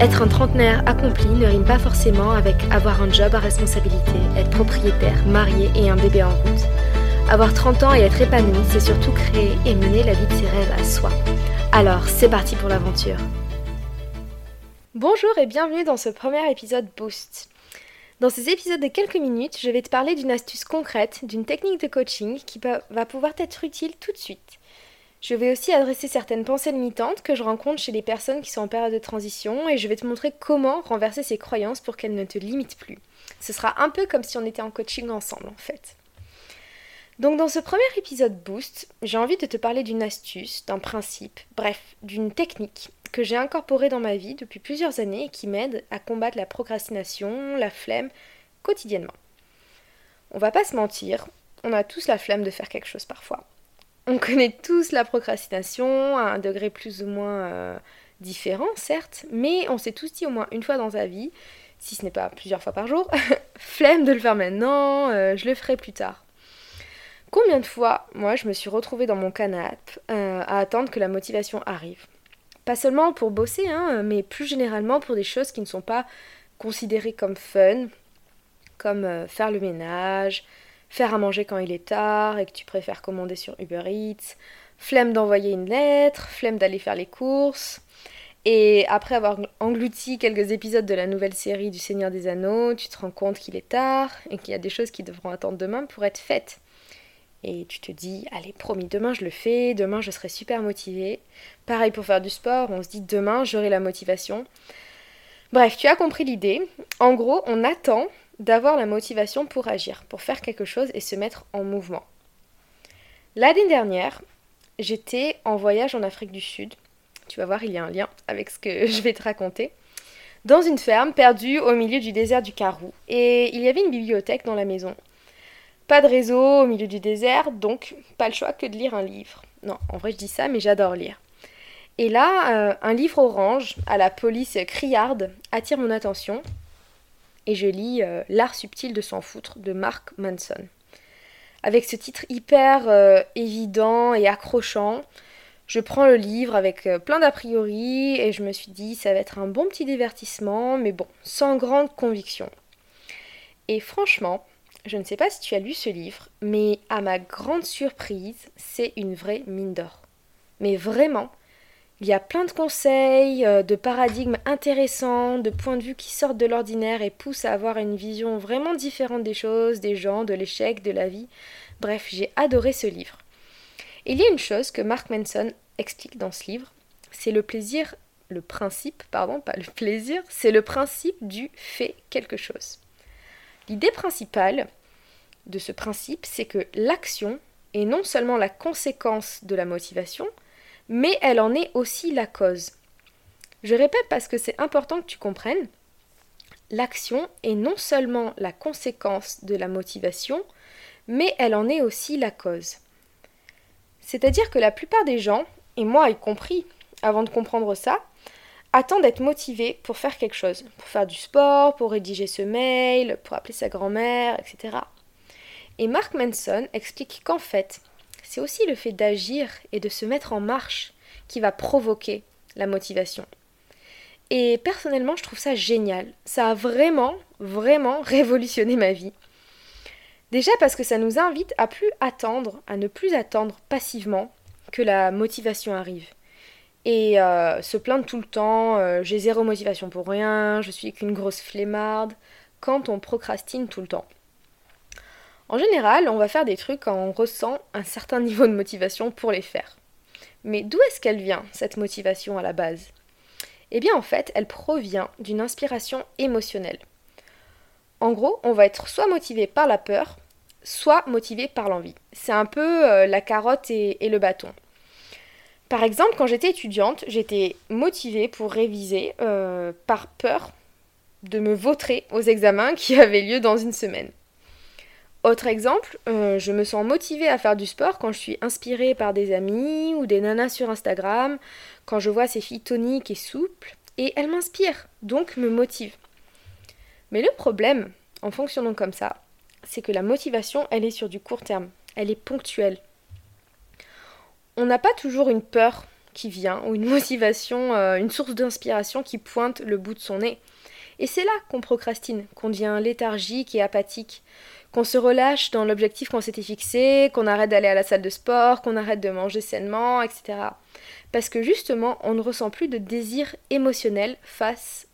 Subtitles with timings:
[0.00, 4.50] Être un trentenaire accompli ne rime pas forcément avec avoir un job à responsabilité, être
[4.50, 6.66] propriétaire, marié et un bébé en route.
[7.30, 10.48] Avoir 30 ans et être épanoui, c'est surtout créer et mener la vie de ses
[10.48, 11.10] rêves à soi.
[11.70, 13.18] Alors, c'est parti pour l'aventure.
[14.96, 17.48] Bonjour et bienvenue dans ce premier épisode Boost.
[18.18, 21.80] Dans ces épisodes de quelques minutes, je vais te parler d'une astuce concrète, d'une technique
[21.80, 24.58] de coaching qui va pouvoir t'être utile tout de suite.
[25.24, 28.60] Je vais aussi adresser certaines pensées limitantes que je rencontre chez les personnes qui sont
[28.60, 32.14] en période de transition et je vais te montrer comment renverser ces croyances pour qu'elles
[32.14, 32.98] ne te limitent plus.
[33.40, 35.96] Ce sera un peu comme si on était en coaching ensemble en fait.
[37.20, 41.40] Donc dans ce premier épisode Boost, j'ai envie de te parler d'une astuce, d'un principe,
[41.56, 45.84] bref, d'une technique que j'ai incorporée dans ma vie depuis plusieurs années et qui m'aide
[45.90, 48.10] à combattre la procrastination, la flemme
[48.62, 49.14] quotidiennement.
[50.32, 51.26] On va pas se mentir,
[51.62, 53.46] on a tous la flemme de faire quelque chose parfois.
[54.06, 57.78] On connaît tous la procrastination à un degré plus ou moins euh,
[58.20, 61.32] différent, certes, mais on s'est tous dit au moins une fois dans sa vie,
[61.78, 63.10] si ce n'est pas plusieurs fois par jour,
[63.58, 66.26] flemme de le faire maintenant, euh, je le ferai plus tard.
[67.30, 69.76] Combien de fois, moi, je me suis retrouvée dans mon canapé
[70.10, 72.06] euh, à attendre que la motivation arrive?
[72.66, 76.06] Pas seulement pour bosser, hein, mais plus généralement pour des choses qui ne sont pas
[76.58, 77.86] considérées comme fun,
[78.76, 80.44] comme faire le ménage,
[80.94, 84.36] faire à manger quand il est tard et que tu préfères commander sur Uber Eats,
[84.78, 87.80] flemme d'envoyer une lettre, flemme d'aller faire les courses.
[88.44, 92.88] Et après avoir englouti quelques épisodes de la nouvelle série du Seigneur des Anneaux, tu
[92.88, 95.58] te rends compte qu'il est tard et qu'il y a des choses qui devront attendre
[95.58, 96.60] demain pour être faites.
[97.42, 101.18] Et tu te dis, allez, promis, demain je le fais, demain je serai super motivée.
[101.66, 104.44] Pareil pour faire du sport, on se dit, demain j'aurai la motivation.
[105.52, 106.62] Bref, tu as compris l'idée.
[107.00, 108.06] En gros, on attend
[108.38, 112.04] d'avoir la motivation pour agir, pour faire quelque chose et se mettre en mouvement.
[113.36, 114.22] L'année dernière,
[114.78, 116.74] j'étais en voyage en Afrique du Sud.
[117.28, 119.72] Tu vas voir, il y a un lien avec ce que je vais te raconter.
[120.44, 122.92] Dans une ferme perdue au milieu du désert du Karoo.
[123.08, 124.94] Et il y avait une bibliothèque dans la maison.
[125.86, 129.02] Pas de réseau au milieu du désert, donc pas le choix que de lire un
[129.02, 129.42] livre.
[129.62, 131.20] Non, en vrai je dis ça, mais j'adore lire.
[131.98, 136.42] Et là, euh, un livre orange à la police criarde attire mon attention
[137.46, 140.68] et je lis euh, L'art subtil de s'en foutre de Mark Manson.
[141.62, 145.02] Avec ce titre hyper euh, évident et accrochant,
[145.66, 149.12] je prends le livre avec euh, plein d'a priori et je me suis dit ça
[149.12, 152.50] va être un bon petit divertissement, mais bon, sans grande conviction.
[153.68, 154.44] Et franchement,
[154.84, 158.48] je ne sais pas si tu as lu ce livre, mais à ma grande surprise,
[158.56, 160.02] c'est une vraie mine d'or.
[160.60, 161.32] Mais vraiment,
[162.00, 166.10] il y a plein de conseils, euh, de paradigmes intéressants, de points de vue qui
[166.10, 170.24] sortent de l'ordinaire et poussent à avoir une vision vraiment différente des choses, des gens,
[170.24, 171.28] de l'échec, de la vie.
[171.80, 173.18] Bref, j'ai adoré ce livre.
[174.06, 176.72] il y a une chose que Mark Manson explique dans ce livre,
[177.10, 177.94] c'est le plaisir,
[178.28, 182.78] le principe, pardon, pas le plaisir, c'est le principe du fait quelque chose.
[183.68, 184.68] L'idée principale
[185.46, 187.38] de ce principe, c'est que l'action
[187.72, 190.26] est non seulement la conséquence de la motivation,
[190.88, 192.72] mais elle en est aussi la cause.
[193.62, 195.68] Je répète parce que c'est important que tu comprennes.
[196.70, 200.42] L'action est non seulement la conséquence de la motivation,
[201.08, 202.76] mais elle en est aussi la cause.
[204.00, 205.44] C'est-à-dire que la plupart des gens,
[205.76, 206.66] et moi y compris,
[207.02, 207.98] avant de comprendre ça,
[208.72, 213.18] attendent d'être motivés pour faire quelque chose, pour faire du sport, pour rédiger ce mail,
[213.22, 214.78] pour appeler sa grand-mère, etc.
[215.78, 217.80] Et Mark Manson explique qu'en fait,
[218.34, 220.92] c'est aussi le fait d'agir et de se mettre en marche
[221.28, 222.24] qui va provoquer
[222.56, 223.24] la motivation.
[224.30, 226.08] Et personnellement, je trouve ça génial.
[226.24, 229.12] Ça a vraiment, vraiment révolutionné ma vie.
[230.32, 234.34] Déjà parce que ça nous invite à plus attendre, à ne plus attendre passivement
[234.72, 236.08] que la motivation arrive.
[236.84, 240.92] Et euh, se plaindre tout le temps, euh, j'ai zéro motivation pour rien, je suis
[240.92, 242.14] qu'une grosse flemmarde,
[242.58, 244.06] quand on procrastine tout le temps.
[245.54, 249.12] En général, on va faire des trucs quand on ressent un certain niveau de motivation
[249.12, 249.76] pour les faire.
[250.42, 252.88] Mais d'où est-ce qu'elle vient, cette motivation à la base?
[253.70, 256.80] Eh bien en fait, elle provient d'une inspiration émotionnelle.
[258.00, 260.16] En gros, on va être soit motivé par la peur,
[260.64, 261.94] soit motivé par l'envie.
[262.12, 264.52] C'est un peu euh, la carotte et, le bâton.
[265.68, 270.50] Par exemple, quand j'étais étudiante, j'étais motivée pour réviser euh, par peur
[271.22, 274.10] de me vautrer aux examens qui avaient lieu dans une semaine.
[275.24, 278.94] Autre exemple, euh, je me sens motivée à faire du sport quand je suis inspirée
[278.94, 281.38] par des amis ou des nanas sur Instagram,
[281.86, 285.96] quand je vois ces filles toniques et souples, et elles m'inspirent, donc me motivent.
[287.10, 287.90] Mais le problème,
[288.20, 289.16] en fonctionnant comme ça,
[289.62, 292.76] c'est que la motivation, elle est sur du court terme, elle est ponctuelle.
[294.58, 299.02] On n'a pas toujours une peur qui vient ou une motivation, euh, une source d'inspiration
[299.02, 300.38] qui pointe le bout de son nez.
[300.98, 304.22] Et c'est là qu'on procrastine, qu'on devient léthargique et apathique,
[304.72, 308.10] qu'on se relâche dans l'objectif qu'on s'était fixé, qu'on arrête d'aller à la salle de
[308.10, 310.38] sport, qu'on arrête de manger sainement, etc.
[311.12, 314.88] Parce que justement, on ne ressent plus de désir émotionnel face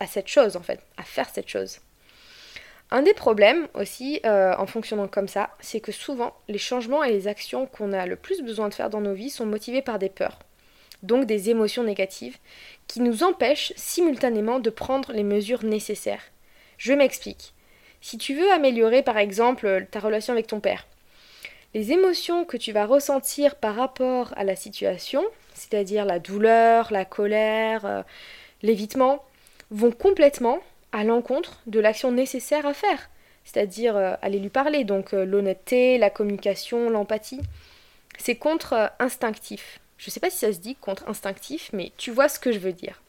[0.00, 1.80] à cette chose, en fait, à faire cette chose.
[2.90, 7.10] Un des problèmes aussi, euh, en fonctionnant comme ça, c'est que souvent, les changements et
[7.10, 9.98] les actions qu'on a le plus besoin de faire dans nos vies sont motivés par
[9.98, 10.38] des peurs,
[11.06, 12.38] donc des émotions négatives,
[12.86, 16.22] qui nous empêchent simultanément de prendre les mesures nécessaires.
[16.78, 17.54] Je m'explique.
[18.00, 20.86] Si tu veux améliorer par exemple ta relation avec ton père,
[21.74, 25.22] les émotions que tu vas ressentir par rapport à la situation,
[25.54, 28.02] c'est-à-dire la douleur, la colère, euh,
[28.62, 29.24] l'évitement,
[29.70, 30.60] vont complètement
[30.92, 33.10] à l'encontre de l'action nécessaire à faire,
[33.44, 37.40] c'est-à-dire euh, aller lui parler, donc euh, l'honnêteté, la communication, l'empathie.
[38.18, 39.80] C'est contre-instinctif.
[39.98, 42.72] Je sais pas si ça se dit contre-instinctif, mais tu vois ce que je veux
[42.72, 43.02] dire.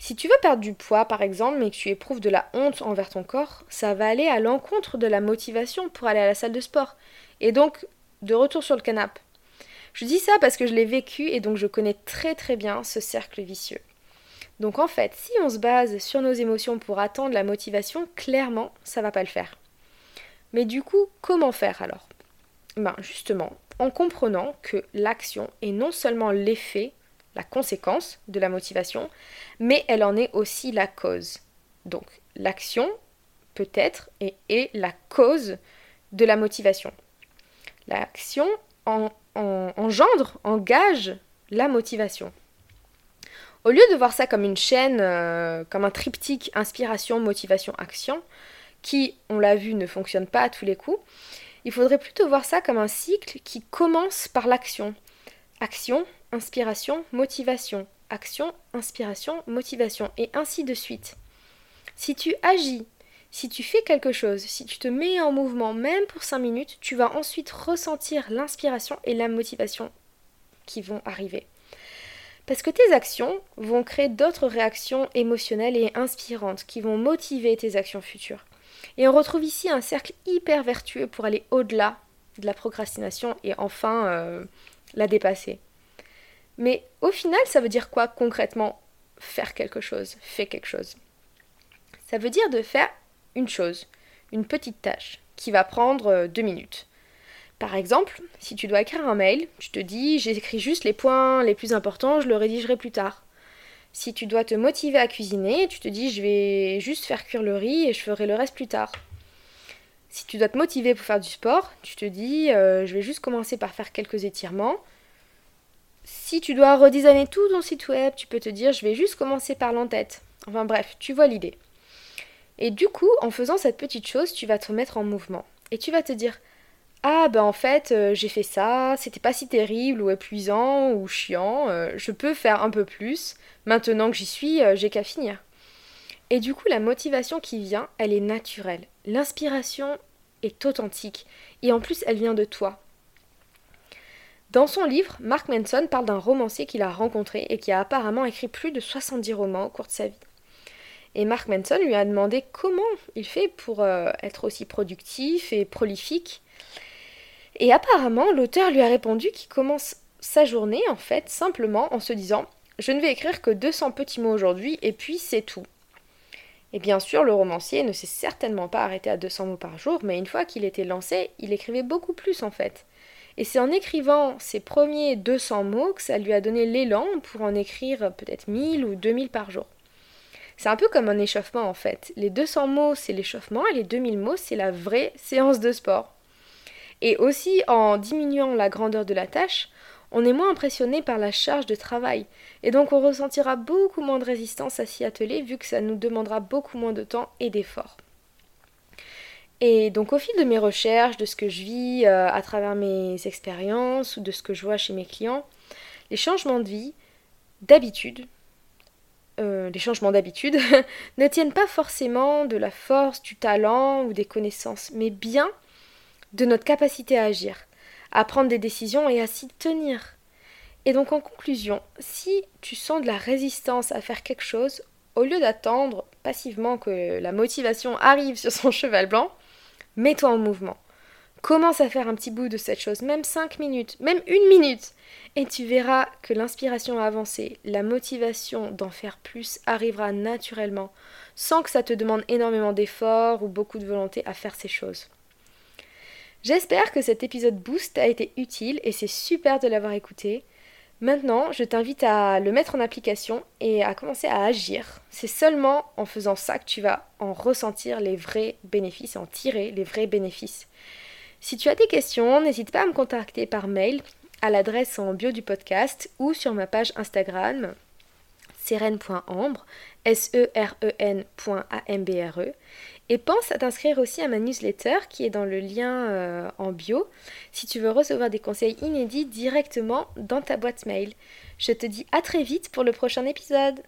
[0.00, 2.82] Si tu veux perdre du poids, par exemple, mais que tu éprouves de la honte
[2.82, 6.34] envers ton corps, ça va aller à l'encontre de la motivation pour aller à la
[6.34, 6.96] salle de sport.
[7.40, 7.84] Et donc,
[8.22, 9.20] de retour sur le canapé.
[9.94, 12.84] Je dis ça parce que je l'ai vécu et donc je connais très très bien
[12.84, 13.80] ce cercle vicieux.
[14.60, 18.72] Donc en fait, si on se base sur nos émotions pour attendre la motivation, clairement,
[18.84, 19.56] ça va pas le faire.
[20.52, 22.08] Mais du coup, comment faire alors?
[22.76, 26.92] Ben justement, en comprenant que l'action est non seulement l'effet,
[27.34, 29.08] la conséquence de la motivation,
[29.60, 31.38] mais elle en est aussi la cause.
[31.84, 32.04] Donc
[32.36, 32.88] l'action
[33.54, 35.58] peut être et est la cause
[36.12, 36.92] de la motivation.
[37.86, 38.48] L'action
[39.34, 41.14] engendre, engage
[41.50, 42.32] la motivation.
[43.64, 48.22] Au lieu de voir ça comme une chaîne, euh, comme un triptyque inspiration, motivation, action,
[48.82, 50.98] qui, on l'a vu, ne fonctionne pas à tous les coups,
[51.64, 54.94] il faudrait plutôt voir ça comme un cycle qui commence par l'action.
[55.60, 61.16] Action, inspiration, motivation, action, inspiration, motivation, et ainsi de suite.
[61.96, 62.86] Si tu agis,
[63.30, 66.78] si tu fais quelque chose, si tu te mets en mouvement, même pour 5 minutes,
[66.80, 69.90] tu vas ensuite ressentir l'inspiration et la motivation
[70.66, 71.46] qui vont arriver.
[72.46, 77.76] Parce que tes actions vont créer d'autres réactions émotionnelles et inspirantes qui vont motiver tes
[77.76, 78.44] actions futures.
[78.96, 81.98] Et on retrouve ici un cercle hyper vertueux pour aller au-delà
[82.38, 84.44] de la procrastination et enfin euh,
[84.94, 85.58] la dépasser.
[86.56, 88.80] Mais au final, ça veut dire quoi concrètement
[89.18, 90.96] faire quelque chose, faire quelque chose?
[92.06, 92.88] Ça veut dire de faire
[93.34, 93.86] une chose,
[94.32, 96.86] une petite tâche, qui va prendre euh, deux minutes.
[97.58, 101.42] Par exemple, si tu dois écrire un mail, tu te dis j'écris juste les points
[101.42, 103.24] les plus importants, je le rédigerai plus tard.
[104.00, 107.42] Si tu dois te motiver à cuisiner, tu te dis je vais juste faire cuire
[107.42, 108.92] le riz et je ferai le reste plus tard.
[110.08, 113.02] Si tu dois te motiver pour faire du sport, tu te dis euh, je vais
[113.02, 114.76] juste commencer par faire quelques étirements.
[116.04, 119.16] Si tu dois redesigner tout ton site web, tu peux te dire je vais juste
[119.16, 120.22] commencer par l'entête.
[120.46, 121.58] Enfin bref, tu vois l'idée.
[122.58, 125.44] Et du coup, en faisant cette petite chose, tu vas te mettre en mouvement.
[125.72, 126.38] Et tu vas te dire
[127.04, 131.06] ah ben en fait euh, j'ai fait ça, c'était pas si terrible ou épuisant ou
[131.06, 133.36] chiant, euh, je peux faire un peu plus,
[133.66, 135.42] maintenant que j'y suis, euh, j'ai qu'à finir.
[136.30, 138.82] Et du coup la motivation qui vient, elle est naturelle.
[139.06, 139.96] L'inspiration
[140.42, 141.26] est authentique
[141.62, 142.80] et en plus elle vient de toi.
[144.50, 148.24] Dans son livre, Mark Manson parle d'un romancier qu'il a rencontré et qui a apparemment
[148.24, 150.18] écrit plus de 70 romans au cours de sa vie.
[151.14, 152.82] Et Mark Manson lui a demandé comment
[153.14, 156.42] il fait pour être aussi productif et prolifique
[157.58, 162.12] et apparemment, l'auteur lui a répondu qu'il commence sa journée, en fait, simplement en se
[162.12, 162.46] disant
[162.78, 165.64] Je ne vais écrire que 200 petits mots aujourd'hui, et puis c'est tout.
[166.72, 170.00] Et bien sûr, le romancier ne s'est certainement pas arrêté à 200 mots par jour,
[170.02, 172.84] mais une fois qu'il était lancé, il écrivait beaucoup plus en fait.
[173.38, 177.42] Et c'est en écrivant ses premiers 200 mots que ça lui a donné l'élan pour
[177.42, 179.66] en écrire peut-être 1000 ou 2000 par jour.
[180.56, 182.12] C'est un peu comme un échauffement en fait.
[182.16, 186.17] Les 200 mots, c'est l'échauffement et les 2000 mots, c'est la vraie séance de sport.
[187.00, 189.68] Et aussi, en diminuant la grandeur de la tâche,
[190.10, 192.26] on est moins impressionné par la charge de travail,
[192.62, 195.96] et donc on ressentira beaucoup moins de résistance à s'y atteler vu que ça nous
[195.96, 197.98] demandera beaucoup moins de temps et d'efforts.
[199.60, 202.74] Et donc au fil de mes recherches, de ce que je vis euh, à travers
[202.74, 205.44] mes expériences ou de ce que je vois chez mes clients,
[206.10, 206.94] les changements de vie,
[207.62, 208.26] d'habitude,
[209.40, 210.56] euh, les changements d'habitude,
[211.18, 215.48] ne tiennent pas forcément de la force, du talent ou des connaissances, mais bien
[216.32, 217.56] de notre capacité à agir,
[218.12, 220.16] à prendre des décisions et à s'y tenir.
[220.84, 224.82] Et donc en conclusion, si tu sens de la résistance à faire quelque chose,
[225.14, 229.32] au lieu d'attendre passivement que la motivation arrive sur son cheval blanc,
[229.96, 230.76] mets-toi en mouvement.
[231.42, 234.92] Commence à faire un petit bout de cette chose, même 5 minutes, même une minute,
[235.36, 240.92] et tu verras que l'inspiration a avancé, la motivation d'en faire plus arrivera naturellement,
[241.36, 245.08] sans que ça te demande énormément d'efforts ou beaucoup de volonté à faire ces choses.
[246.42, 250.44] J'espère que cet épisode Boost a été utile et c'est super de l'avoir écouté.
[251.00, 255.00] Maintenant, je t'invite à le mettre en application et à commencer à agir.
[255.10, 259.70] C'est seulement en faisant ça que tu vas en ressentir les vrais bénéfices, en tirer
[259.70, 260.66] les vrais bénéfices.
[261.40, 264.02] Si tu as des questions, n'hésite pas à me contacter par mail
[264.42, 267.74] à l'adresse en bio du podcast ou sur ma page Instagram
[268.68, 269.64] seren.ambre,
[270.04, 271.28] S-E-R-E-N.A-M-B-R-E.
[272.48, 272.52] E.
[273.10, 276.72] Et pense à t'inscrire aussi à ma newsletter qui est dans le lien euh, en
[276.72, 277.08] bio
[277.52, 281.14] si tu veux recevoir des conseils inédits directement dans ta boîte mail.
[281.56, 283.80] Je te dis à très vite pour le prochain épisode.